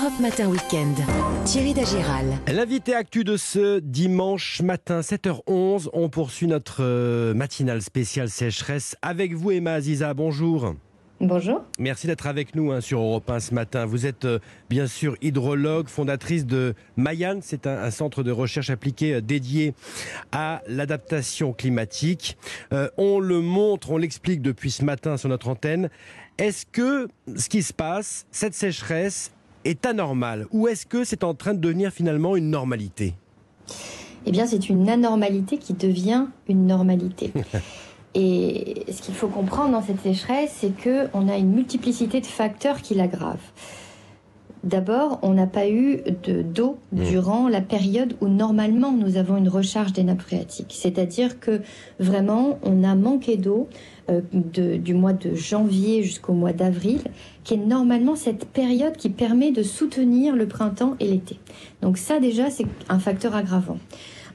Europe 0.00 0.20
Matin 0.20 0.48
Weekend. 0.48 0.96
Thierry 1.44 1.74
Dagiral. 1.74 2.24
L'invité 2.46 2.94
actu 2.94 3.22
de 3.24 3.36
ce 3.36 3.80
dimanche 3.80 4.62
matin, 4.62 5.00
7h11, 5.00 5.88
on 5.92 6.08
poursuit 6.08 6.46
notre 6.46 6.82
euh, 6.82 7.34
matinale 7.34 7.82
spéciale 7.82 8.30
sécheresse 8.30 8.96
avec 9.02 9.34
vous, 9.34 9.50
Emma 9.50 9.72
Aziza. 9.72 10.14
Bonjour. 10.14 10.74
Bonjour. 11.20 11.64
Merci 11.78 12.06
d'être 12.06 12.26
avec 12.26 12.54
nous 12.54 12.72
hein, 12.72 12.80
sur 12.80 13.00
Europe 13.00 13.28
1 13.28 13.40
ce 13.40 13.54
matin. 13.54 13.84
Vous 13.84 14.06
êtes 14.06 14.24
euh, 14.24 14.38
bien 14.70 14.86
sûr 14.86 15.16
hydrologue, 15.20 15.88
fondatrice 15.88 16.46
de 16.46 16.74
Mayan. 16.96 17.40
C'est 17.42 17.66
un, 17.66 17.76
un 17.82 17.90
centre 17.90 18.22
de 18.22 18.30
recherche 18.30 18.70
appliqué 18.70 19.14
euh, 19.14 19.20
dédié 19.20 19.74
à 20.32 20.62
l'adaptation 20.66 21.52
climatique. 21.52 22.38
Euh, 22.72 22.88
on 22.96 23.20
le 23.20 23.42
montre, 23.42 23.90
on 23.90 23.98
l'explique 23.98 24.40
depuis 24.40 24.70
ce 24.70 24.82
matin 24.82 25.18
sur 25.18 25.28
notre 25.28 25.48
antenne. 25.48 25.90
Est-ce 26.38 26.64
que 26.64 27.08
ce 27.36 27.50
qui 27.50 27.62
se 27.62 27.74
passe, 27.74 28.26
cette 28.30 28.54
sécheresse, 28.54 29.32
est 29.64 29.86
anormale 29.86 30.46
ou 30.52 30.68
est-ce 30.68 30.86
que 30.86 31.04
c'est 31.04 31.24
en 31.24 31.34
train 31.34 31.54
de 31.54 31.60
devenir 31.60 31.92
finalement 31.92 32.36
une 32.36 32.50
normalité? 32.50 33.14
Eh 34.26 34.32
bien, 34.32 34.46
c'est 34.46 34.68
une 34.68 34.88
anormalité 34.88 35.58
qui 35.58 35.72
devient 35.72 36.26
une 36.48 36.66
normalité. 36.66 37.32
Et 38.14 38.84
ce 38.90 39.02
qu'il 39.02 39.14
faut 39.14 39.28
comprendre 39.28 39.70
dans 39.70 39.82
cette 39.82 40.00
sécheresse, 40.00 40.56
c'est 40.60 40.72
qu'on 40.82 41.28
a 41.28 41.36
une 41.36 41.52
multiplicité 41.52 42.20
de 42.20 42.26
facteurs 42.26 42.82
qui 42.82 42.94
l'aggravent. 42.94 43.38
D'abord, 44.64 45.20
on 45.22 45.32
n'a 45.32 45.46
pas 45.46 45.68
eu 45.68 46.00
de 46.24 46.42
d'eau 46.42 46.80
Mmh. 46.92 47.04
durant 47.04 47.48
la 47.48 47.60
période 47.60 48.16
où 48.20 48.26
normalement 48.26 48.90
nous 48.90 49.16
avons 49.16 49.36
une 49.36 49.48
recharge 49.48 49.92
des 49.92 50.02
nappes 50.02 50.22
phréatiques. 50.22 50.74
C'est-à-dire 50.76 51.38
que 51.38 51.60
vraiment, 52.00 52.58
on 52.64 52.82
a 52.82 52.96
manqué 52.96 53.36
d'eau 53.36 53.68
de- 54.32 54.76
du 54.76 54.94
mois 54.94 55.12
de 55.12 55.34
janvier 55.34 56.02
jusqu'au 56.02 56.32
mois 56.32 56.52
d'avril, 56.52 57.00
qui 57.44 57.54
est 57.54 57.58
normalement 57.58 58.16
cette 58.16 58.46
période 58.46 58.96
qui 58.96 59.10
permet 59.10 59.52
de 59.52 59.62
soutenir 59.62 60.36
le 60.36 60.46
printemps 60.46 60.96
et 61.00 61.06
l'été. 61.06 61.38
Donc 61.82 61.98
ça 61.98 62.20
déjà, 62.20 62.50
c'est 62.50 62.66
un 62.88 62.98
facteur 62.98 63.34
aggravant. 63.34 63.78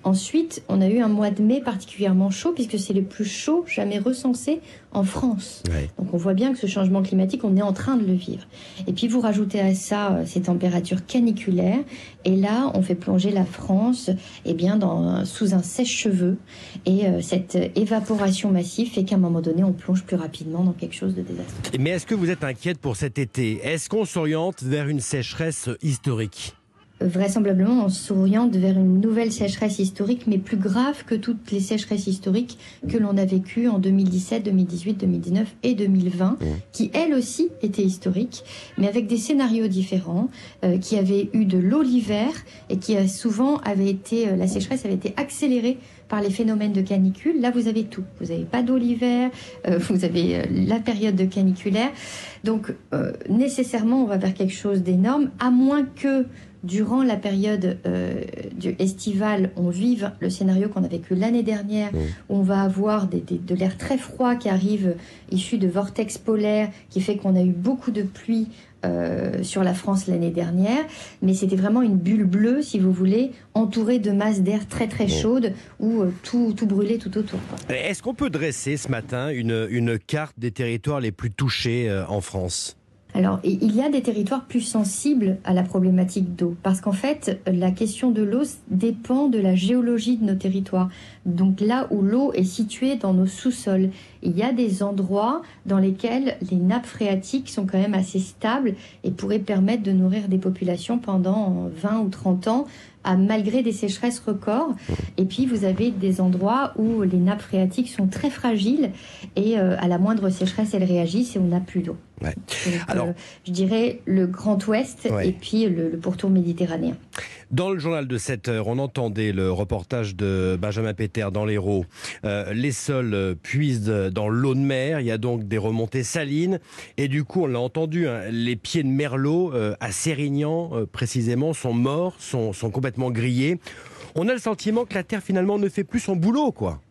Ensuite, 0.06 0.61
on 0.70 0.81
a 0.81 0.88
eu 0.88 1.00
un 1.00 1.08
mois 1.08 1.31
de 1.31 1.42
mai 1.42 1.61
particulièrement 1.61 2.30
chaud, 2.30 2.52
puisque 2.52 2.78
c'est 2.78 2.94
le 2.94 3.02
plus 3.02 3.25
chaud 3.25 3.66
jamais 3.67 3.98
recensé 3.98 4.61
en 4.92 5.03
France. 5.03 5.64
Ouais. 5.67 5.89
Donc 5.98 6.14
on 6.14 6.17
voit 6.17 6.36
bien 6.36 6.53
que 6.53 6.59
ce 6.59 6.67
changement 6.67 7.02
climatique, 7.02 7.44
on 7.44 7.58
est 7.58 7.64
en 7.64 7.73
train 7.73 7.98
de 7.98 8.06
le 8.06 8.14
vivre. 8.14 8.44
Et 8.86 8.94
puis 8.94 9.08
vous 9.08 9.20
rajoutez 9.20 9.59
à 9.59 9.73
ça 9.73 10.11
euh, 10.11 10.23
ces 10.28 10.44
températures 10.44 11.08
caniculaires, 11.08 11.83
et 12.23 12.36
là 12.36 12.72
on 12.76 12.83
fait 12.83 12.94
plonger 12.94 13.31
la 13.31 13.45
France 13.45 14.11
eh 14.45 14.53
bien, 14.53 14.78
dans, 14.78 15.26
sous 15.26 15.56
un 15.56 15.64
sèche-cheveux, 15.64 16.38
et 16.86 17.08
euh, 17.08 17.20
cette 17.22 17.58
évaporation 17.76 18.52
massive 18.52 18.92
fait 18.92 19.06
qu'à 19.06 19.16
un 19.16 19.20
moment 19.20 19.42
donné 19.42 19.64
on 19.64 19.73
plonge 19.73 20.03
plus 20.03 20.17
rapidement 20.17 20.64
dans 20.64 20.73
quelque 20.73 20.95
chose 20.95 21.16
de 21.16 21.23
désastreux. 21.23 21.80
Mais 21.80 21.89
est-ce 21.89 22.06
que 22.06 22.14
vous 22.14 22.30
êtes 22.30 22.44
inquiète 22.44 22.78
pour 22.78 22.95
cet 22.95 23.17
été? 23.17 23.59
Est-ce 23.64 23.89
qu'on 23.89 24.06
s'oriente 24.06 24.61
vers 24.61 24.88
une 24.88 25.00
sécheresse 25.00 25.67
historique? 25.81 26.53
Vraisemblablement, 27.06 27.86
on 27.86 27.89
s'oriente 27.89 28.56
vers 28.56 28.78
une 28.78 29.00
nouvelle 29.00 29.31
sécheresse 29.31 29.80
historique, 29.80 30.25
mais 30.28 30.38
plus 30.38 30.58
grave 30.58 31.03
que 31.06 31.16
toutes 31.16 31.52
les 31.52 31.59
sécheresses 31.59 32.08
historiques 32.08 32.58
que 32.88 32.98
l'on 32.98 33.17
a 33.17 33.25
vécues 33.25 33.67
en 33.67 33.80
2017, 33.80 34.44
2018, 34.44 34.94
2019 35.02 35.56
et 35.64 35.76
2020, 35.76 36.38
qui 36.72 36.89
elles 36.94 37.14
aussi 37.14 37.50
étaient 37.61 37.83
historiques, 37.83 38.44
mais 38.78 38.88
avec 38.88 39.08
des 39.08 39.17
scénarios 39.17 39.67
différents, 39.67 40.30
euh, 40.64 40.78
qui 40.78 40.98
avaient 40.98 41.30
eu 41.33 41.45
de 41.45 41.58
l'eau 41.58 41.81
l'hiver 41.81 42.30
et 42.70 42.78
qui 42.78 42.95
souvent 43.08 43.58
avait 43.58 43.89
été, 43.89 44.30
euh, 44.30 44.36
la 44.36 44.48
sécheresse 44.48 44.86
avait 44.86 44.95
été 44.95 45.14
accélérée 45.17 45.78
par 46.08 46.22
les 46.22 46.30
phénomènes 46.30 46.73
de 46.73 46.81
canicule. 46.81 47.42
Là, 47.42 47.52
vous 47.52 47.67
avez 47.67 47.83
tout. 47.83 48.03
Vous 48.20 48.28
n'avez 48.28 48.45
pas 48.45 48.61
d'eau 48.61 48.78
l'hiver, 48.78 49.31
euh, 49.67 49.78
vous 49.89 50.06
avez 50.06 50.38
euh, 50.38 50.44
la 50.50 50.80
période 50.80 51.16
de 51.16 51.26
caniculaire. 51.26 51.92
Donc, 52.44 52.73
euh, 52.94 53.11
nécessairement, 53.30 54.03
on 54.03 54.06
va 54.06 54.17
vers 54.17 54.33
quelque 54.33 54.53
chose 54.53 54.83
d'énorme, 54.83 55.31
à 55.39 55.50
moins 55.50 55.83
que 55.83 56.26
durant 56.66 57.03
la 57.03 57.16
période 57.16 57.77
euh, 57.85 58.21
du 58.58 58.75
estivale, 58.80 59.52
on 59.55 59.69
vive 59.69 60.11
le 60.19 60.30
scénario 60.30 60.69
qu'on 60.69 60.83
a 60.83 60.88
vécu 60.88 61.16
l'année 61.16 61.44
dernière, 61.44 61.91
Mmh. 61.94 61.97
où 62.30 62.35
on 62.38 62.41
va 62.41 62.61
avoir 62.61 63.08
des- 63.08 63.21
des- 63.21 63.37
de 63.37 63.55
l'air 63.55 63.77
très 63.77 63.98
froid 63.98 64.36
qui 64.36 64.49
arrive 64.49 64.95
issu 65.31 65.58
de 65.58 65.67
vortex 65.67 66.17
polaires, 66.17 66.70
qui 66.89 67.02
fait 67.02 67.17
qu'on 67.17 67.36
a 67.36 67.42
eu 67.43 67.52
beaucoup 67.52 67.92
de 67.92 68.02
pluie 68.04 68.48
euh, 68.83 69.42
sur 69.42 69.64
la 69.64 69.73
France 69.73 70.05
l'année 70.05 70.30
dernière, 70.30 70.83
mais 71.23 71.33
c'était 71.33 71.55
vraiment 71.55 71.81
une 71.81 71.95
bulle 71.98 72.25
bleue, 72.25 72.61
si 72.61 72.77
vous 72.77 72.92
voulez, 72.92 73.31
entourée 73.55 73.98
de 73.98 74.11
masses 74.11 74.42
d'air 74.42 74.67
très 74.67 74.87
très 74.87 75.08
chaudes, 75.08 75.54
où 75.80 76.02
euh, 76.04 76.11
tout, 76.21 76.54
tout 76.55 76.67
brûlait 76.67 76.99
tout 76.99 77.17
autour. 77.17 77.39
Est-ce 77.70 78.04
qu'on 78.04 78.14
peut 78.14 78.30
dresser 78.30 78.77
ce 78.77 78.89
matin 78.89 79.30
une, 79.30 79.67
une 79.71 79.98
carte 79.98 80.36
des 80.37 80.52
territoires 80.52 80.99
les 80.99 81.11
plus 81.11 81.31
touchés 81.31 81.89
euh, 81.89 82.05
en 82.08 82.21
France? 82.21 82.77
Alors, 83.15 83.39
il 83.45 83.73
y 83.73 83.81
a 83.81 83.89
des 83.89 84.02
territoires 84.02 84.43
plus 84.43 84.59
sensibles 84.59 85.37
à 85.45 85.53
la 85.53 85.64
problématique 85.64 86.36
d'eau, 86.36 86.58
parce 86.64 86.81
qu'en 86.81 86.92
fait, 86.92 87.39
la 87.48 87.71
question 87.71 88.11
de 88.11 88.21
l'eau 88.21 88.43
dépend 88.70 89.30
de 89.30 89.39
la 89.39 89.55
géologie 89.55 90.17
de 90.17 90.26
nos 90.26 90.36
territoires. 90.36 90.89
Donc 91.25 91.61
là 91.61 91.87
où 91.92 92.02
l'eau 92.02 92.33
est 92.33 92.43
située 92.43 92.98
dans 92.98 93.14
nos 93.14 93.25
sous-sols, 93.25 93.92
il 94.21 94.37
y 94.37 94.43
a 94.43 94.52
des 94.52 94.83
endroits 94.83 95.43
dans 95.65 95.77
lesquels 95.80 96.36
les 96.52 96.58
nappes 96.58 96.87
phréatiques 96.87 97.49
sont 97.49 97.65
quand 97.65 97.77
même 97.77 97.93
assez 97.93 98.20
stables 98.20 98.75
et 99.05 99.11
pourraient 99.11 99.39
permettre 99.39 99.83
de 99.83 99.93
nourrir 99.93 100.27
des 100.27 100.37
populations 100.37 100.98
pendant 100.98 101.70
20 101.73 101.99
ou 102.02 102.09
30 102.09 102.48
ans, 102.49 102.65
à, 103.05 103.16
malgré 103.16 103.61
des 103.64 103.71
sécheresses 103.71 104.20
records. 104.26 104.76
Et 105.17 105.26
puis, 105.26 105.45
vous 105.45 105.64
avez 105.64 105.92
des 105.92 106.20
endroits 106.20 106.73
où 106.77 107.04
les 107.04 107.17
nappes 107.17 107.42
phréatiques 107.42 107.89
sont 107.89 108.08
très 108.08 108.30
fragiles 108.30 108.92
et 109.36 109.58
euh, 109.58 109.76
à 109.80 109.88
la 109.88 109.98
moindre 109.98 110.30
sécheresse, 110.30 110.73
elles 110.73 110.83
réagissent 110.83 111.36
et 111.36 111.39
on 111.39 111.48
n'a 111.48 111.60
plus 111.61 111.82
d'eau. 111.82 111.95
Ouais. 112.21 112.33
Donc, 112.66 112.73
Alors- 112.88 113.08
euh, 113.08 113.14
je 113.45 113.52
dirais 113.52 114.02
le 114.05 114.26
Grand 114.27 114.66
Ouest 114.67 115.08
Ouais. 115.11 115.30
et 115.30 115.32
puis 115.32 115.66
le, 115.66 115.89
le 115.89 115.98
pourtour 115.98 116.30
méditerranéen. 116.30 116.95
Dans 117.52 117.70
le 117.70 117.78
journal 117.80 118.08
de 118.08 118.17
7 118.17 118.50
heures, 118.50 118.67
on 118.67 118.80
entendait 118.80 119.32
le 119.32 119.52
reportage 119.52 120.16
de 120.16 120.58
Benjamin 120.60 120.94
Péter 120.94 121.28
dans 121.32 121.45
l'Hérault. 121.45 121.86
Euh, 122.26 122.54
les 122.54 122.72
sols 122.72 123.14
euh, 123.14 123.36
puisent 123.36 123.86
dans 123.86 124.30
l'eau 124.30 124.56
de 124.56 124.60
mer, 124.60 125.00
il 125.00 125.06
y 125.06 125.11
a 125.11 125.20
donc 125.20 125.48
des 125.48 125.60
remontées 125.60 126.04
salines. 126.04 126.60
Et 126.98 127.08
du 127.08 127.23
coup, 127.23 127.44
on 127.44 127.48
l'a 127.48 127.60
entendu, 127.60 128.07
hein, 128.07 128.22
les 128.31 128.56
pieds 128.56 128.81
de 128.81 128.88
merlot 128.88 129.54
euh, 129.54 129.75
à 129.80 129.92
Sérignan, 129.92 130.72
euh, 130.74 130.86
précisément, 130.86 131.54
sont 131.54 131.74
morts, 131.74 132.16
sont, 132.19 132.51
sont 132.51 132.72
complètement 132.72 133.12
grillés. 133.12 133.60
On 134.16 134.28
a 134.28 134.34
le 134.34 134.39
sentiment 134.39 134.86
que 134.86 134.95
la 134.95 135.04
Terre, 135.04 135.22
finalement, 135.22 135.60
ne 135.60 135.69
fait 135.69 135.84
plus 135.84 136.00
son 136.00 136.16
boulot, 136.16 136.51
quoi. 136.51 136.81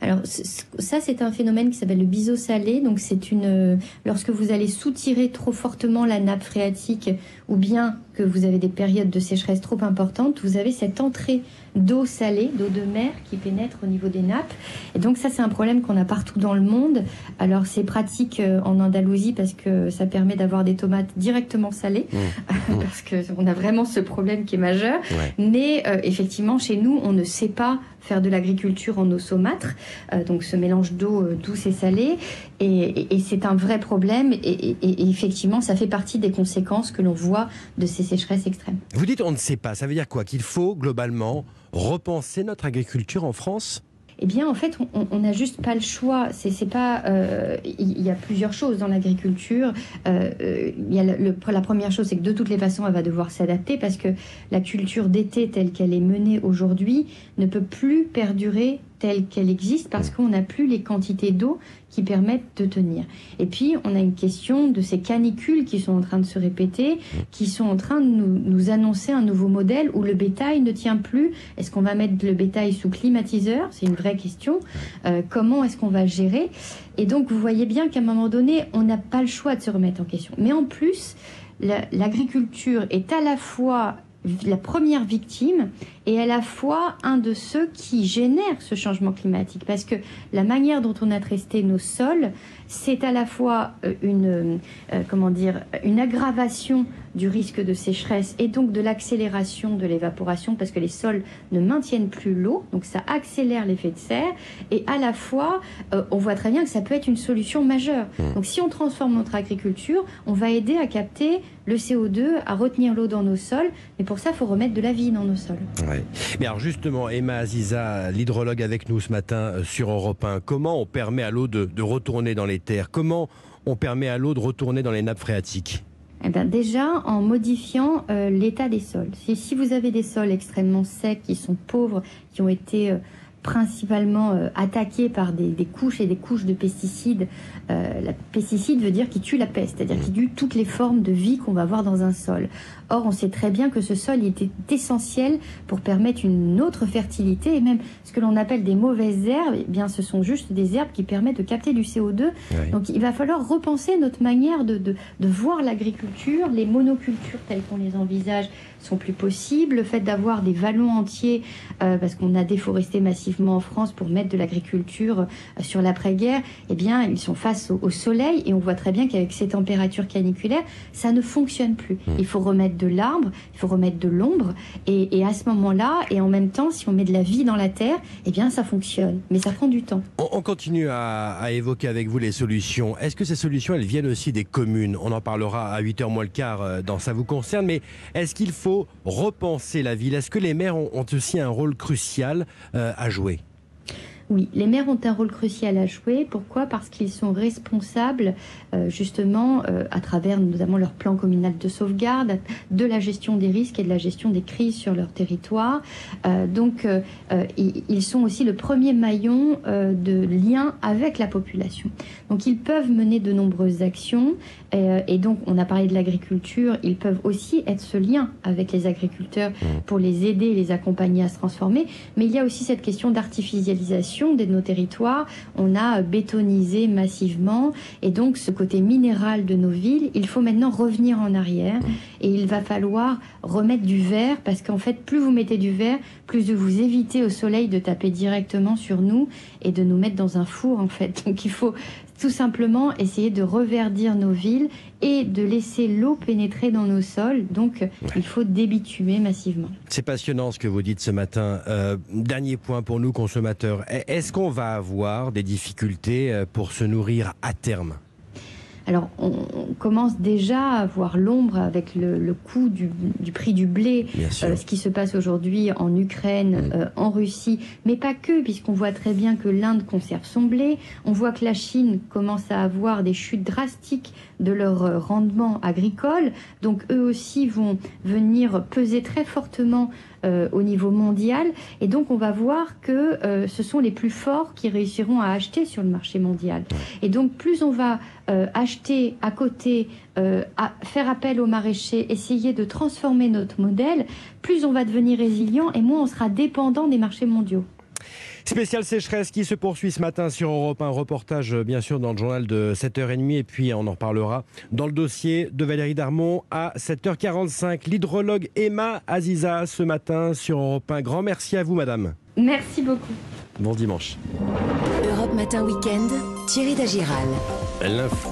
Alors 0.00 0.20
ça 0.24 1.00
c'est 1.00 1.22
un 1.22 1.32
phénomène 1.32 1.70
qui 1.70 1.76
s'appelle 1.76 1.98
le 1.98 2.04
biseau 2.04 2.36
salé. 2.36 2.80
Donc 2.80 2.98
c'est 2.98 3.30
une 3.30 3.44
euh, 3.44 3.76
lorsque 4.04 4.30
vous 4.30 4.52
allez 4.52 4.68
soutirer 4.68 5.30
trop 5.30 5.52
fortement 5.52 6.04
la 6.04 6.20
nappe 6.20 6.42
phréatique 6.42 7.10
ou 7.48 7.56
bien 7.56 7.98
que 8.16 8.22
vous 8.22 8.44
avez 8.44 8.58
des 8.58 8.68
périodes 8.68 9.10
de 9.10 9.20
sécheresse 9.20 9.60
trop 9.60 9.78
importantes, 9.82 10.40
vous 10.42 10.56
avez 10.56 10.72
cette 10.72 11.00
entrée 11.00 11.42
d'eau 11.76 12.06
salée, 12.06 12.50
d'eau 12.58 12.68
de 12.68 12.80
mer 12.90 13.10
qui 13.28 13.36
pénètre 13.36 13.76
au 13.84 13.86
niveau 13.86 14.08
des 14.08 14.22
nappes. 14.22 14.52
Et 14.94 14.98
donc 14.98 15.18
ça 15.18 15.28
c'est 15.30 15.42
un 15.42 15.48
problème 15.50 15.82
qu'on 15.82 15.96
a 15.98 16.04
partout 16.06 16.38
dans 16.38 16.54
le 16.54 16.62
monde. 16.62 17.02
Alors 17.38 17.66
c'est 17.66 17.84
pratique 17.84 18.40
euh, 18.40 18.60
en 18.64 18.80
Andalousie 18.80 19.34
parce 19.34 19.52
que 19.52 19.90
ça 19.90 20.06
permet 20.06 20.36
d'avoir 20.36 20.64
des 20.64 20.74
tomates 20.74 21.10
directement 21.18 21.72
salées 21.72 22.06
parce 22.80 23.02
que 23.02 23.16
on 23.36 23.46
a 23.46 23.52
vraiment 23.52 23.84
ce 23.84 24.00
problème 24.00 24.44
qui 24.46 24.54
est 24.54 24.58
majeur. 24.58 24.98
Ouais. 25.10 25.34
Mais 25.38 25.82
euh, 25.86 25.98
effectivement, 26.02 26.58
chez 26.58 26.76
nous, 26.78 26.98
on 27.04 27.12
ne 27.12 27.24
sait 27.24 27.48
pas 27.48 27.78
faire 28.00 28.22
de 28.22 28.28
l'agriculture 28.30 29.00
en 29.00 29.10
eau 29.10 29.18
saumâtre, 29.18 29.74
euh, 30.14 30.22
donc 30.22 30.44
ce 30.44 30.54
mélange 30.56 30.92
d'eau 30.92 31.22
euh, 31.22 31.36
douce 31.42 31.66
et 31.66 31.72
salée, 31.72 32.16
et, 32.60 32.66
et- 32.66 33.16
et 33.16 33.18
c'est 33.18 33.44
un 33.44 33.56
vrai 33.56 33.80
problème. 33.80 34.32
Et 34.32 34.76
effectivement, 35.10 35.60
ça 35.60 35.74
fait 35.74 35.88
partie 35.88 36.18
des 36.20 36.30
conséquences 36.30 36.92
que 36.92 37.02
l'on 37.02 37.12
voit 37.12 37.48
de 37.78 37.84
ces 37.86 38.05
sécheresses 38.06 38.46
extrêmes. 38.46 38.78
Vous 38.94 39.04
dites 39.06 39.20
on 39.20 39.30
ne 39.32 39.36
sait 39.36 39.56
pas, 39.56 39.74
ça 39.74 39.86
veut 39.86 39.94
dire 39.94 40.08
quoi? 40.08 40.24
Qu'il 40.24 40.42
faut, 40.42 40.74
globalement, 40.74 41.44
repenser 41.72 42.44
notre 42.44 42.64
agriculture 42.64 43.24
en 43.24 43.32
France? 43.32 43.82
Eh 44.18 44.24
bien, 44.24 44.48
en 44.48 44.54
fait, 44.54 44.78
on- 45.10 45.18
n'a 45.18 45.32
juste 45.34 45.60
pas 45.60 45.74
le 45.74 45.82
choix. 45.82 46.28
C'est 46.32 46.70
pas. 46.70 47.02
euh, 47.04 47.58
Il 47.66 48.00
y 48.00 48.08
a 48.08 48.14
plusieurs 48.14 48.54
choses 48.54 48.78
dans 48.78 48.86
l'agriculture. 48.88 49.74
Euh, 50.08 50.30
euh, 50.40 50.70
il 50.88 50.94
y 50.94 50.98
a 50.98 51.04
le- 51.04 51.16
le- 51.22 51.36
la 51.52 51.60
première 51.60 51.92
chose, 51.92 52.06
c'est 52.08 52.16
que 52.16 52.22
de 52.22 52.32
toutes 52.32 52.48
les 52.48 52.56
façons, 52.56 52.86
elle 52.86 52.94
va 52.94 53.02
devoir 53.02 53.30
s'adapter 53.30 53.76
parce 53.76 53.98
que 53.98 54.08
la 54.50 54.60
culture 54.60 55.10
d'été 55.10 55.50
telle 55.50 55.70
qu'elle 55.70 55.92
est 55.92 56.00
menée 56.00 56.40
aujourd'hui 56.42 57.06
ne 57.36 57.44
peut 57.44 57.60
plus 57.60 58.04
perdurer 58.04 58.80
telle 58.98 59.26
qu'elle 59.26 59.50
existe 59.50 59.88
parce 59.90 60.10
qu'on 60.10 60.28
n'a 60.28 60.42
plus 60.42 60.66
les 60.66 60.82
quantités 60.82 61.30
d'eau 61.32 61.58
qui 61.90 62.02
permettent 62.02 62.44
de 62.56 62.66
tenir. 62.66 63.04
Et 63.38 63.46
puis, 63.46 63.76
on 63.84 63.94
a 63.94 63.98
une 64.00 64.14
question 64.14 64.68
de 64.68 64.80
ces 64.80 65.00
canicules 65.00 65.64
qui 65.64 65.80
sont 65.80 65.92
en 65.92 66.00
train 66.00 66.18
de 66.18 66.24
se 66.26 66.38
répéter, 66.38 66.98
qui 67.30 67.46
sont 67.46 67.64
en 67.64 67.76
train 67.76 68.00
de 68.00 68.06
nous, 68.06 68.26
nous 68.26 68.70
annoncer 68.70 69.12
un 69.12 69.22
nouveau 69.22 69.48
modèle 69.48 69.90
où 69.94 70.02
le 70.02 70.14
bétail 70.14 70.60
ne 70.60 70.72
tient 70.72 70.96
plus. 70.96 71.32
Est-ce 71.56 71.70
qu'on 71.70 71.82
va 71.82 71.94
mettre 71.94 72.24
le 72.24 72.32
bétail 72.32 72.72
sous 72.72 72.90
climatiseur? 72.90 73.68
C'est 73.70 73.86
une 73.86 73.94
vraie 73.94 74.16
question. 74.16 74.60
Euh, 75.06 75.22
comment 75.28 75.64
est-ce 75.64 75.76
qu'on 75.76 75.88
va 75.88 76.06
gérer? 76.06 76.50
Et 76.98 77.06
donc, 77.06 77.30
vous 77.30 77.38
voyez 77.38 77.66
bien 77.66 77.88
qu'à 77.88 78.00
un 78.00 78.02
moment 78.02 78.28
donné, 78.28 78.64
on 78.72 78.82
n'a 78.82 78.98
pas 78.98 79.20
le 79.20 79.26
choix 79.28 79.56
de 79.56 79.62
se 79.62 79.70
remettre 79.70 80.00
en 80.00 80.04
question. 80.04 80.34
Mais 80.38 80.52
en 80.52 80.64
plus, 80.64 81.16
la- 81.60 81.86
l'agriculture 81.92 82.84
est 82.90 83.12
à 83.12 83.20
la 83.22 83.36
fois 83.36 83.96
la 84.44 84.56
première 84.56 85.04
victime 85.04 85.68
et 86.06 86.20
à 86.20 86.26
la 86.26 86.40
fois 86.40 86.96
un 87.02 87.18
de 87.18 87.34
ceux 87.34 87.68
qui 87.72 88.06
génèrent 88.06 88.60
ce 88.60 88.74
changement 88.74 89.12
climatique. 89.12 89.64
Parce 89.66 89.84
que 89.84 89.96
la 90.32 90.44
manière 90.44 90.80
dont 90.80 90.94
on 91.02 91.10
a 91.10 91.20
traité 91.20 91.62
nos 91.62 91.78
sols, 91.78 92.32
c'est 92.68 93.04
à 93.04 93.12
la 93.12 93.26
fois 93.26 93.72
euh, 93.84 93.94
une, 94.02 94.58
euh, 94.92 95.02
comment 95.08 95.30
dire, 95.30 95.62
une 95.84 96.00
aggravation 96.00 96.86
du 97.16 97.28
risque 97.28 97.64
de 97.64 97.74
sécheresse 97.74 98.36
et 98.38 98.48
donc 98.48 98.72
de 98.72 98.80
l'accélération 98.80 99.76
de 99.76 99.86
l'évaporation 99.86 100.54
parce 100.54 100.70
que 100.70 100.78
les 100.78 100.88
sols 100.88 101.22
ne 101.50 101.60
maintiennent 101.60 102.08
plus 102.08 102.34
l'eau, 102.34 102.64
donc 102.72 102.84
ça 102.84 103.00
accélère 103.06 103.64
l'effet 103.64 103.90
de 103.90 103.98
serre 103.98 104.34
et 104.70 104.84
à 104.86 104.98
la 104.98 105.12
fois 105.14 105.60
euh, 105.94 106.02
on 106.10 106.18
voit 106.18 106.34
très 106.34 106.50
bien 106.50 106.62
que 106.62 106.68
ça 106.68 106.82
peut 106.82 106.94
être 106.94 107.06
une 107.06 107.16
solution 107.16 107.64
majeure. 107.64 108.06
Mmh. 108.18 108.34
Donc 108.34 108.44
si 108.44 108.60
on 108.60 108.68
transforme 108.68 109.14
notre 109.14 109.34
agriculture, 109.34 110.04
on 110.26 110.34
va 110.34 110.50
aider 110.50 110.76
à 110.76 110.86
capter 110.86 111.40
le 111.64 111.76
CO2, 111.76 112.42
à 112.44 112.54
retenir 112.54 112.94
l'eau 112.94 113.06
dans 113.06 113.22
nos 113.22 113.36
sols, 113.36 113.70
mais 113.98 114.04
pour 114.04 114.18
ça 114.18 114.30
il 114.30 114.36
faut 114.36 114.46
remettre 114.46 114.74
de 114.74 114.82
la 114.82 114.92
vie 114.92 115.10
dans 115.10 115.24
nos 115.24 115.36
sols. 115.36 115.56
Mais 116.40 116.46
alors 116.46 116.60
justement, 116.60 117.08
Emma 117.08 117.36
Aziza, 117.36 118.10
l'hydrologue 118.10 118.62
avec 118.62 118.88
nous 118.88 119.00
ce 119.00 119.10
matin 119.10 119.54
sur 119.64 119.90
Europe 119.90 120.24
1, 120.24 120.40
comment 120.40 120.80
on 120.80 120.86
permet 120.86 121.22
à 121.22 121.30
l'eau 121.30 121.48
de, 121.48 121.82
retourner 121.82 122.34
dans 122.34 122.46
les 122.46 122.58
terres? 122.58 122.90
Comment 122.90 123.28
on 123.66 123.76
permet 123.76 124.08
à 124.08 124.18
l'eau 124.18 124.34
de 124.34 124.40
retourner 124.40 124.82
dans 124.82 124.90
les 124.90 125.02
nappes 125.02 125.18
phréatiques? 125.18 125.84
Eh 126.24 126.30
ben 126.30 126.48
déjà 126.48 127.02
en 127.04 127.20
modifiant 127.20 128.04
euh, 128.10 128.30
l'état 128.30 128.68
des 128.68 128.80
sols. 128.80 129.10
Si, 129.12 129.36
si, 129.36 129.54
vous 129.54 129.72
avez 129.72 129.90
des 129.90 130.02
sols 130.02 130.30
extrêmement 130.30 130.82
secs, 130.82 131.20
qui 131.22 131.34
sont 131.34 131.56
pauvres, 131.66 132.02
qui 132.32 132.40
ont 132.42 132.48
été 132.48 132.90
euh, 132.90 132.96
principalement 133.46 134.32
euh, 134.32 134.48
attaqués 134.56 135.08
par 135.08 135.32
des, 135.32 135.48
des, 135.48 135.64
couches 135.64 136.00
et 136.00 136.06
des 136.06 136.16
couches 136.16 136.44
de 136.44 136.52
pesticides. 136.52 137.28
Euh, 137.70 138.00
la 138.00 138.12
pesticide 138.12 138.80
veut 138.80 138.90
dire 138.90 139.08
qui 139.08 139.20
tue 139.20 139.38
la 139.38 139.46
peste, 139.46 139.76
c'est-à-dire 139.78 140.02
qui 140.04 140.10
tue 140.10 140.30
toutes 140.34 140.54
les 140.54 140.64
formes 140.64 141.00
de 141.00 141.12
vie 141.12 141.38
qu'on 141.38 141.52
va 141.52 141.62
avoir 141.62 141.84
dans 141.84 142.02
un 142.02 142.12
sol. 142.12 142.48
Or, 142.90 143.04
on 143.06 143.12
sait 143.12 143.28
très 143.28 143.50
bien 143.50 143.70
que 143.70 143.80
ce 143.80 143.94
sol 143.94 144.24
était 144.24 144.50
essentiel 144.68 145.38
pour 145.68 145.80
permettre 145.80 146.24
une 146.24 146.60
autre 146.60 146.86
fertilité 146.86 147.56
et 147.56 147.60
même 147.60 147.78
ce 148.04 148.12
que 148.12 148.20
l'on 148.20 148.36
appelle 148.36 148.64
des 148.64 148.74
mauvaises 148.74 149.26
herbes, 149.26 149.56
eh 149.60 149.64
bien, 149.68 149.86
ce 149.86 150.02
sont 150.02 150.22
juste 150.22 150.52
des 150.52 150.74
herbes 150.76 150.90
qui 150.92 151.04
permettent 151.04 151.38
de 151.38 151.42
capter 151.42 151.72
du 151.72 151.82
CO2. 151.82 152.30
Oui. 152.50 152.70
Donc, 152.72 152.88
il 152.88 153.00
va 153.00 153.12
falloir 153.12 153.48
repenser 153.48 153.96
notre 153.96 154.22
manière 154.22 154.64
de, 154.64 154.76
de, 154.76 154.96
de 155.20 155.28
voir 155.28 155.62
l'agriculture, 155.62 156.48
les 156.52 156.66
monocultures 156.66 157.40
telles 157.48 157.62
qu'on 157.62 157.76
les 157.76 157.94
envisage 157.96 158.48
sont 158.80 158.96
plus 158.96 159.12
possibles, 159.12 159.76
le 159.76 159.84
fait 159.84 160.00
d'avoir 160.00 160.42
des 160.42 160.52
vallons 160.52 160.90
entiers, 160.90 161.42
euh, 161.82 161.98
parce 161.98 162.14
qu'on 162.14 162.34
a 162.34 162.44
déforesté 162.44 163.00
massivement 163.00 163.35
en 163.44 163.60
France 163.60 163.92
pour 163.92 164.08
mettre 164.08 164.28
de 164.28 164.36
l'agriculture 164.36 165.20
euh, 165.20 165.62
sur 165.62 165.82
l'après-guerre, 165.82 166.42
eh 166.70 166.74
bien, 166.74 167.02
ils 167.02 167.18
sont 167.18 167.34
face 167.34 167.70
au, 167.70 167.78
au, 167.82 167.90
soleil 167.90 168.42
et 168.46 168.54
on 168.54 168.58
voit 168.58 168.74
très 168.74 168.92
bien 168.92 169.08
qu'avec 169.08 169.32
ces 169.32 169.48
températures 169.48 170.06
caniculaires, 170.06 170.62
ça 170.92 171.12
ne 171.12 171.20
fonctionne 171.20 171.74
plus. 171.74 171.94
Mmh. 172.06 172.12
Il 172.18 172.26
faut 172.26 172.40
remettre 172.40 172.76
de 172.76 172.86
l'arbre, 172.86 173.30
il 173.54 173.58
faut 173.58 173.66
remettre 173.66 173.98
de 173.98 174.08
l'ombre, 174.08 174.54
et, 174.86 175.18
et, 175.18 175.24
à 175.24 175.32
ce 175.32 175.48
moment-là, 175.48 176.00
et 176.10 176.20
en 176.20 176.28
même 176.28 176.50
temps, 176.50 176.70
si 176.70 176.88
on 176.88 176.92
met 176.92 177.04
de 177.04 177.12
la 177.12 177.22
vie 177.22 177.44
dans 177.44 177.56
la 177.56 177.68
terre, 177.68 177.96
eh 178.24 178.30
bien, 178.30 178.50
ça 178.50 178.64
fonctionne, 178.64 179.20
mais 179.30 179.38
ça 179.38 179.52
prend 179.52 179.68
du 179.68 179.82
temps. 179.82 180.02
On, 180.18 180.28
on 180.32 180.42
continue 180.42 180.88
à, 180.88 181.32
à, 181.32 181.50
évoquer 181.50 181.88
avec 181.88 182.08
vous 182.08 182.18
les 182.18 182.32
solutions. 182.32 182.96
Est-ce 182.98 183.16
que 183.16 183.24
ces 183.24 183.36
solutions, 183.36 183.74
elles 183.74 183.84
viennent 183.84 184.06
aussi 184.06 184.32
des 184.32 184.44
communes? 184.44 184.96
On 185.00 185.12
en 185.12 185.20
parlera 185.20 185.72
à 185.72 185.82
8h 185.82 186.08
moins 186.10 186.24
le 186.24 186.30
quart 186.30 186.62
euh, 186.62 186.82
dans 186.82 186.98
Ça 186.98 187.12
vous 187.12 187.24
concerne, 187.24 187.66
mais 187.66 187.82
est-ce 188.14 188.34
qu'il 188.34 188.52
faut 188.52 188.86
repenser 189.04 189.82
la 189.82 189.94
ville? 189.94 190.14
Est-ce 190.14 190.30
que 190.30 190.38
les 190.38 190.54
maires 190.54 190.76
ont, 190.76 190.90
ont 190.92 191.06
aussi 191.12 191.40
un 191.40 191.48
rôle 191.48 191.74
crucial 191.74 192.46
euh, 192.74 192.92
à 192.96 193.10
jouer 193.10 193.15
jouer 193.16 193.40
oui, 194.28 194.48
les 194.54 194.66
maires 194.66 194.88
ont 194.88 194.98
un 195.04 195.12
rôle 195.12 195.30
crucial 195.30 195.78
à 195.78 195.86
jouer. 195.86 196.26
Pourquoi? 196.28 196.66
Parce 196.66 196.88
qu'ils 196.88 197.10
sont 197.10 197.32
responsables, 197.32 198.34
euh, 198.74 198.88
justement, 198.88 199.62
euh, 199.68 199.84
à 199.92 200.00
travers 200.00 200.40
notamment 200.40 200.78
leur 200.78 200.92
plan 200.92 201.14
communal 201.14 201.56
de 201.58 201.68
sauvegarde, 201.68 202.38
de 202.72 202.84
la 202.84 202.98
gestion 202.98 203.36
des 203.36 203.48
risques 203.48 203.78
et 203.78 203.84
de 203.84 203.88
la 203.88 203.98
gestion 203.98 204.30
des 204.30 204.42
crises 204.42 204.74
sur 204.74 204.94
leur 204.94 205.12
territoire. 205.12 205.82
Euh, 206.26 206.46
donc, 206.48 206.84
euh, 206.84 207.00
ils 207.56 208.02
sont 208.02 208.22
aussi 208.22 208.42
le 208.42 208.54
premier 208.54 208.92
maillon 208.92 209.60
euh, 209.66 209.92
de 209.92 210.26
lien 210.26 210.74
avec 210.82 211.18
la 211.18 211.28
population. 211.28 211.88
Donc, 212.28 212.46
ils 212.46 212.58
peuvent 212.58 212.90
mener 212.90 213.20
de 213.20 213.32
nombreuses 213.32 213.82
actions. 213.82 214.34
Et, 214.72 214.86
et 215.06 215.18
donc, 215.18 215.38
on 215.46 215.56
a 215.56 215.64
parlé 215.64 215.86
de 215.86 215.94
l'agriculture. 215.94 216.78
Ils 216.82 216.96
peuvent 216.96 217.20
aussi 217.22 217.62
être 217.66 217.80
ce 217.80 217.96
lien 217.96 218.30
avec 218.42 218.72
les 218.72 218.86
agriculteurs 218.86 219.52
pour 219.86 219.98
les 219.98 220.26
aider, 220.26 220.52
les 220.54 220.72
accompagner 220.72 221.22
à 221.22 221.28
se 221.28 221.38
transformer. 221.38 221.86
Mais 222.16 222.26
il 222.26 222.32
y 222.32 222.38
a 222.38 222.44
aussi 222.44 222.64
cette 222.64 222.82
question 222.82 223.10
d'artificialisation 223.10 224.15
de 224.24 224.44
nos 224.46 224.62
territoires, 224.62 225.26
on 225.56 225.74
a 225.74 226.00
bétonisé 226.00 226.88
massivement 226.88 227.72
et 228.02 228.10
donc 228.10 228.38
ce 228.38 228.50
côté 228.50 228.80
minéral 228.80 229.44
de 229.44 229.54
nos 229.54 229.68
villes, 229.68 230.10
il 230.14 230.26
faut 230.26 230.40
maintenant 230.40 230.70
revenir 230.70 231.18
en 231.20 231.34
arrière 231.34 231.80
et 232.20 232.28
il 232.28 232.46
va 232.46 232.62
falloir 232.62 233.18
remettre 233.42 233.82
du 233.82 234.00
verre 234.00 234.38
parce 234.42 234.62
qu'en 234.62 234.78
fait 234.78 235.04
plus 235.04 235.18
vous 235.18 235.30
mettez 235.30 235.58
du 235.58 235.70
verre, 235.70 235.98
plus 236.26 236.50
vous 236.50 236.80
évitez 236.80 237.22
au 237.24 237.28
soleil 237.28 237.68
de 237.68 237.78
taper 237.78 238.10
directement 238.10 238.76
sur 238.76 239.02
nous 239.02 239.28
et 239.62 239.72
de 239.72 239.82
nous 239.82 239.98
mettre 239.98 240.16
dans 240.16 240.38
un 240.38 240.46
four 240.46 240.80
en 240.80 240.88
fait. 240.88 241.24
Donc 241.26 241.44
il 241.44 241.50
faut 241.50 241.74
tout 242.16 242.30
simplement 242.30 242.94
essayer 242.96 243.30
de 243.30 243.42
reverdir 243.42 244.14
nos 244.14 244.32
villes 244.32 244.68
et 245.02 245.24
de 245.24 245.42
laisser 245.42 245.88
l'eau 245.88 246.16
pénétrer 246.16 246.70
dans 246.70 246.84
nos 246.84 247.02
sols. 247.02 247.46
Donc, 247.50 247.80
ouais. 247.80 247.90
il 248.16 248.24
faut 248.24 248.44
débitumer 248.44 249.18
massivement. 249.18 249.68
C'est 249.88 250.02
passionnant 250.02 250.52
ce 250.52 250.58
que 250.58 250.68
vous 250.68 250.82
dites 250.82 251.00
ce 251.00 251.10
matin. 251.10 251.60
Euh, 251.68 251.96
dernier 252.12 252.56
point 252.56 252.82
pour 252.82 253.00
nous, 253.00 253.12
consommateurs. 253.12 253.84
Est-ce 253.88 254.32
qu'on 254.32 254.50
va 254.50 254.74
avoir 254.74 255.32
des 255.32 255.42
difficultés 255.42 256.32
euh, 256.32 256.46
pour 256.50 256.72
se 256.72 256.84
nourrir 256.84 257.34
à 257.42 257.52
terme? 257.52 257.94
Alors, 258.86 259.08
on, 259.18 259.32
on, 259.54 259.74
commence 259.78 260.20
déjà 260.20 260.70
à 260.70 260.86
voir 260.86 261.18
l'ombre 261.18 261.58
avec 261.58 261.96
le, 261.96 262.18
le 262.18 262.34
coût 262.34 262.68
du, 262.68 262.88
du, 263.18 263.32
prix 263.32 263.52
du 263.52 263.66
blé, 263.66 264.06
euh, 264.16 264.54
ce 264.54 264.64
qui 264.64 264.76
se 264.76 264.88
passe 264.88 265.16
aujourd'hui 265.16 265.72
en 265.72 265.94
Ukraine, 265.96 266.68
mmh. 266.68 266.72
euh, 266.72 266.84
en 266.94 267.10
Russie, 267.10 267.58
mais 267.84 267.96
pas 267.96 268.14
que, 268.14 268.42
puisqu'on 268.42 268.72
voit 268.72 268.92
très 268.92 269.12
bien 269.12 269.34
que 269.34 269.48
l'Inde 269.48 269.84
conserve 269.84 270.24
son 270.24 270.42
blé. 270.42 270.78
On 271.04 271.10
voit 271.10 271.32
que 271.32 271.44
la 271.44 271.54
Chine 271.54 271.98
commence 272.10 272.48
à 272.50 272.62
avoir 272.62 273.02
des 273.02 273.12
chutes 273.12 273.42
drastiques 273.42 274.14
de 274.38 274.52
leur 274.52 274.84
euh, 274.84 274.98
rendement 274.98 275.60
agricole. 275.62 276.30
Donc, 276.62 276.84
eux 276.92 277.02
aussi 277.02 277.48
vont 277.48 277.78
venir 278.04 278.64
peser 278.70 279.02
très 279.02 279.24
fortement 279.24 279.90
euh, 280.24 280.48
au 280.52 280.62
niveau 280.62 280.90
mondial. 280.90 281.46
Et 281.80 281.88
donc, 281.88 282.10
on 282.10 282.16
va 282.16 282.32
voir 282.32 282.80
que 282.80 283.24
euh, 283.24 283.46
ce 283.46 283.62
sont 283.62 283.78
les 283.78 283.90
plus 283.90 284.10
forts 284.10 284.54
qui 284.54 284.68
réussiront 284.68 285.20
à 285.20 285.28
acheter 285.28 285.64
sur 285.64 285.82
le 285.82 285.88
marché 285.88 286.18
mondial. 286.18 286.64
Et 287.02 287.08
donc, 287.08 287.32
plus 287.32 287.62
on 287.62 287.70
va 287.70 287.98
euh, 288.28 288.46
acheter 288.54 289.16
à 289.22 289.30
côté, 289.30 289.88
euh, 290.18 290.42
à 290.56 290.72
faire 290.82 291.08
appel 291.08 291.40
aux 291.40 291.46
maraîchers, 291.46 292.10
essayer 292.10 292.52
de 292.52 292.64
transformer 292.64 293.28
notre 293.28 293.60
modèle, 293.60 294.06
plus 294.42 294.64
on 294.64 294.72
va 294.72 294.84
devenir 294.84 295.18
résilient 295.18 295.70
et 295.72 295.80
moins 295.80 296.02
on 296.02 296.06
sera 296.06 296.28
dépendant 296.28 296.88
des 296.88 296.98
marchés 296.98 297.26
mondiaux. 297.26 297.64
Spécial 298.46 298.84
sécheresse 298.84 299.32
qui 299.32 299.44
se 299.44 299.56
poursuit 299.56 299.90
ce 299.90 300.00
matin 300.00 300.30
sur 300.30 300.50
Europe 300.50 300.80
1. 300.80 300.88
Reportage, 300.88 301.56
bien 301.56 301.80
sûr, 301.80 301.98
dans 301.98 302.12
le 302.12 302.18
journal 302.18 302.46
de 302.46 302.74
7h30. 302.74 303.32
Et 303.32 303.42
puis, 303.42 303.74
on 303.74 303.86
en 303.88 303.90
reparlera 303.90 304.44
dans 304.70 304.86
le 304.86 304.92
dossier 304.92 305.48
de 305.52 305.64
Valérie 305.64 305.96
Darmon 305.96 306.44
à 306.52 306.72
7h45. 306.76 307.90
L'hydrologue 307.90 308.48
Emma 308.54 309.02
Aziza 309.08 309.66
ce 309.66 309.82
matin 309.82 310.32
sur 310.32 310.60
Europe 310.60 310.88
1. 310.88 311.02
Grand 311.02 311.22
merci 311.22 311.56
à 311.56 311.64
vous, 311.64 311.74
madame. 311.74 312.14
Merci 312.36 312.82
beaucoup. 312.82 313.12
Bon 313.58 313.74
dimanche. 313.74 314.16
Europe 315.04 315.34
Matin 315.34 315.64
Week-end, 315.64 316.08
Thierry 316.46 316.74
Dagiral. 316.74 317.26